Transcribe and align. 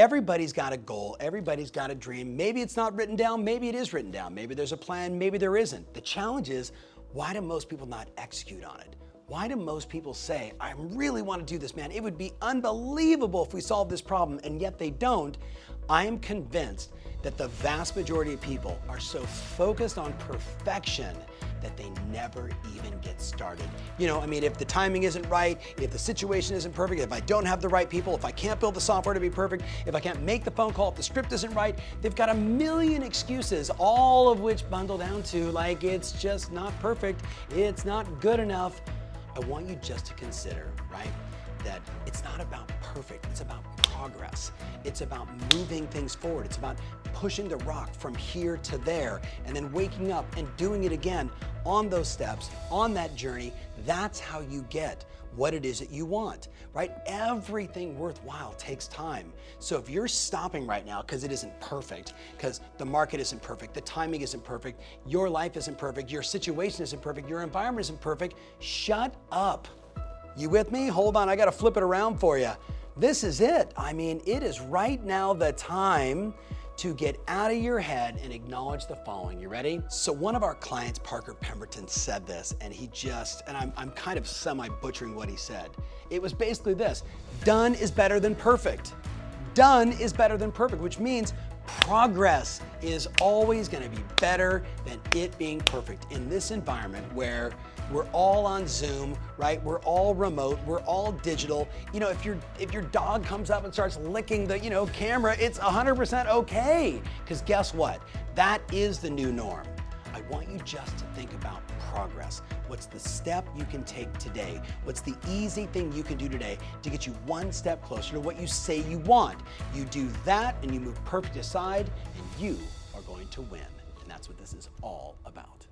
Everybody's 0.00 0.54
got 0.54 0.72
a 0.72 0.78
goal, 0.78 1.14
everybody's 1.20 1.70
got 1.70 1.90
a 1.90 1.94
dream. 1.94 2.34
Maybe 2.34 2.62
it's 2.62 2.74
not 2.74 2.96
written 2.96 3.16
down, 3.16 3.44
maybe 3.44 3.68
it 3.68 3.74
is 3.74 3.92
written 3.92 4.10
down. 4.10 4.34
Maybe 4.34 4.54
there's 4.54 4.72
a 4.72 4.76
plan, 4.78 5.18
maybe 5.18 5.36
there 5.36 5.58
isn't. 5.58 5.92
The 5.92 6.00
challenge 6.00 6.48
is 6.48 6.72
why 7.12 7.34
do 7.34 7.42
most 7.42 7.68
people 7.68 7.86
not 7.86 8.08
execute 8.16 8.64
on 8.64 8.80
it? 8.80 8.96
Why 9.26 9.46
do 9.46 9.56
most 9.56 9.90
people 9.90 10.14
say, 10.14 10.54
I 10.58 10.72
really 10.78 11.20
want 11.20 11.46
to 11.46 11.54
do 11.54 11.58
this, 11.58 11.76
man? 11.76 11.90
It 11.92 12.02
would 12.02 12.16
be 12.16 12.32
unbelievable 12.40 13.44
if 13.44 13.52
we 13.52 13.60
solved 13.60 13.90
this 13.90 14.00
problem, 14.00 14.40
and 14.42 14.58
yet 14.58 14.78
they 14.78 14.88
don't. 14.88 15.36
I 15.90 16.06
am 16.06 16.18
convinced 16.18 16.94
that 17.22 17.36
the 17.36 17.48
vast 17.48 17.94
majority 17.94 18.32
of 18.32 18.40
people 18.40 18.80
are 18.88 19.00
so 19.00 19.20
focused 19.20 19.98
on 19.98 20.14
perfection 20.14 21.14
that 21.60 21.76
they 21.76 21.90
never 22.10 22.50
even 22.74 22.98
get 23.00 23.20
started. 23.20 23.68
You 23.98 24.06
know, 24.06 24.20
I 24.20 24.26
mean, 24.26 24.44
if 24.44 24.56
the 24.56 24.64
timing 24.64 25.04
isn't 25.04 25.28
right, 25.28 25.60
if 25.80 25.90
the 25.90 25.98
situation 25.98 26.56
isn't 26.56 26.74
perfect, 26.74 27.00
if 27.00 27.12
I 27.12 27.20
don't 27.20 27.44
have 27.44 27.60
the 27.60 27.68
right 27.68 27.88
people, 27.88 28.14
if 28.14 28.24
I 28.24 28.30
can't 28.30 28.58
build 28.58 28.74
the 28.74 28.80
software 28.80 29.14
to 29.14 29.20
be 29.20 29.30
perfect, 29.30 29.64
if 29.86 29.94
I 29.94 30.00
can't 30.00 30.22
make 30.22 30.44
the 30.44 30.50
phone 30.50 30.72
call, 30.72 30.90
if 30.90 30.96
the 30.96 31.02
script 31.02 31.32
isn't 31.32 31.54
right, 31.54 31.78
they've 32.00 32.14
got 32.14 32.28
a 32.28 32.34
million 32.34 33.02
excuses, 33.02 33.70
all 33.78 34.30
of 34.30 34.40
which 34.40 34.68
bundle 34.70 34.98
down 34.98 35.22
to 35.24 35.50
like 35.52 35.84
it's 35.84 36.12
just 36.12 36.52
not 36.52 36.78
perfect, 36.80 37.22
it's 37.50 37.84
not 37.84 38.20
good 38.20 38.40
enough. 38.40 38.80
I 39.36 39.40
want 39.46 39.68
you 39.68 39.76
just 39.76 40.06
to 40.06 40.14
consider, 40.14 40.72
right, 40.90 41.10
that 41.64 41.80
it's 42.06 42.24
not 42.24 42.40
about 42.40 42.68
perfect, 42.80 43.26
it's 43.26 43.40
about 43.40 43.62
progress. 44.00 44.52
It's 44.84 45.02
about 45.02 45.28
moving 45.54 45.86
things 45.88 46.14
forward. 46.14 46.46
It's 46.46 46.56
about 46.56 46.78
pushing 47.20 47.48
the 47.48 47.56
rock 47.58 47.94
from 47.94 48.14
here 48.14 48.56
to 48.56 48.78
there 48.78 49.20
and 49.44 49.54
then 49.54 49.70
waking 49.72 50.10
up 50.10 50.24
and 50.38 50.48
doing 50.56 50.84
it 50.84 50.92
again 50.92 51.30
on 51.66 51.90
those 51.90 52.08
steps, 52.08 52.48
on 52.70 52.94
that 52.94 53.14
journey. 53.14 53.52
That's 53.84 54.18
how 54.18 54.40
you 54.40 54.64
get 54.70 55.04
what 55.36 55.52
it 55.52 55.66
is 55.66 55.78
that 55.80 55.90
you 55.90 56.06
want, 56.06 56.48
right? 56.72 56.92
Everything 57.04 57.98
worthwhile 57.98 58.54
takes 58.54 58.88
time. 58.88 59.34
So 59.58 59.76
if 59.76 59.90
you're 59.90 60.08
stopping 60.08 60.66
right 60.66 60.84
now 60.86 61.02
because 61.02 61.22
it 61.22 61.30
isn't 61.30 61.60
perfect, 61.60 62.14
because 62.38 62.62
the 62.78 62.86
market 62.86 63.20
isn't 63.20 63.42
perfect, 63.42 63.74
the 63.74 63.82
timing 63.82 64.22
isn't 64.22 64.42
perfect, 64.42 64.80
your 65.06 65.28
life 65.28 65.58
isn't 65.58 65.76
perfect, 65.76 66.10
your 66.10 66.22
situation 66.22 66.82
isn't 66.82 67.02
perfect, 67.02 67.28
your 67.28 67.42
environment 67.42 67.84
isn't 67.84 68.00
perfect, 68.00 68.34
shut 68.60 69.14
up. 69.30 69.68
You 70.38 70.48
with 70.48 70.72
me? 70.72 70.86
Hold 70.86 71.18
on, 71.18 71.28
I 71.28 71.36
gotta 71.36 71.52
flip 71.52 71.76
it 71.76 71.82
around 71.82 72.18
for 72.18 72.38
you. 72.38 72.52
This 72.96 73.24
is 73.24 73.42
it. 73.42 73.74
I 73.76 73.92
mean, 73.92 74.22
it 74.26 74.42
is 74.42 74.58
right 74.58 75.04
now 75.04 75.34
the 75.34 75.52
time 75.52 76.32
to 76.80 76.94
get 76.94 77.20
out 77.28 77.50
of 77.50 77.58
your 77.58 77.78
head 77.78 78.18
and 78.22 78.32
acknowledge 78.32 78.86
the 78.86 78.96
following. 78.96 79.38
You 79.38 79.50
ready? 79.50 79.82
So 79.90 80.14
one 80.14 80.34
of 80.34 80.42
our 80.42 80.54
clients, 80.54 80.98
Parker 80.98 81.34
Pemberton, 81.34 81.86
said 81.86 82.26
this, 82.26 82.54
and 82.62 82.72
he 82.72 82.86
just, 82.86 83.42
and 83.46 83.54
I'm, 83.54 83.70
I'm 83.76 83.90
kind 83.90 84.16
of 84.16 84.26
semi-butchering 84.26 85.14
what 85.14 85.28
he 85.28 85.36
said. 85.36 85.68
It 86.08 86.22
was 86.22 86.32
basically 86.32 86.72
this, 86.72 87.02
done 87.44 87.74
is 87.74 87.90
better 87.90 88.18
than 88.18 88.34
perfect. 88.34 88.94
Done 89.52 89.92
is 89.92 90.14
better 90.14 90.38
than 90.38 90.50
perfect, 90.50 90.80
which 90.80 90.98
means 90.98 91.34
progress 91.80 92.60
is 92.82 93.08
always 93.20 93.68
gonna 93.68 93.88
be 93.88 94.02
better 94.20 94.62
than 94.84 95.00
it 95.14 95.36
being 95.38 95.60
perfect 95.60 96.10
in 96.12 96.28
this 96.28 96.50
environment 96.50 97.12
where 97.14 97.52
we're 97.90 98.06
all 98.12 98.46
on 98.46 98.66
Zoom, 98.68 99.16
right? 99.36 99.62
We're 99.64 99.80
all 99.80 100.14
remote, 100.14 100.58
we're 100.64 100.82
all 100.82 101.12
digital. 101.12 101.68
You 101.92 102.00
know, 102.00 102.08
if 102.08 102.24
your 102.24 102.38
if 102.58 102.72
your 102.72 102.82
dog 102.82 103.24
comes 103.24 103.50
up 103.50 103.64
and 103.64 103.72
starts 103.72 103.96
licking 103.98 104.46
the, 104.46 104.58
you 104.58 104.70
know, 104.70 104.86
camera, 104.86 105.36
it's 105.38 105.58
100% 105.58 106.26
okay. 106.28 107.02
Cuz 107.26 107.42
guess 107.42 107.74
what? 107.74 108.00
That 108.34 108.62
is 108.72 109.00
the 109.00 109.10
new 109.10 109.32
norm. 109.32 109.66
I 110.20 110.32
want 110.32 110.48
you 110.50 110.58
just 110.64 110.98
to 110.98 111.04
think 111.14 111.32
about 111.34 111.62
progress. 111.92 112.42
What's 112.66 112.86
the 112.86 112.98
step 112.98 113.46
you 113.56 113.64
can 113.64 113.84
take 113.84 114.12
today? 114.18 114.60
What's 114.84 115.00
the 115.00 115.14
easy 115.28 115.66
thing 115.66 115.92
you 115.92 116.02
can 116.02 116.16
do 116.16 116.28
today 116.28 116.58
to 116.82 116.90
get 116.90 117.06
you 117.06 117.12
one 117.26 117.52
step 117.52 117.82
closer 117.82 118.12
to 118.14 118.20
what 118.20 118.40
you 118.40 118.46
say 118.46 118.82
you 118.82 118.98
want? 118.98 119.38
You 119.74 119.84
do 119.84 120.08
that 120.24 120.56
and 120.62 120.74
you 120.74 120.80
move 120.80 121.02
perfect 121.04 121.36
aside, 121.36 121.90
and 122.16 122.42
you 122.42 122.58
are 122.94 123.02
going 123.02 123.28
to 123.28 123.42
win. 123.42 123.60
And 124.00 124.10
that's 124.10 124.28
what 124.28 124.38
this 124.38 124.52
is 124.52 124.68
all 124.82 125.16
about. 125.24 125.66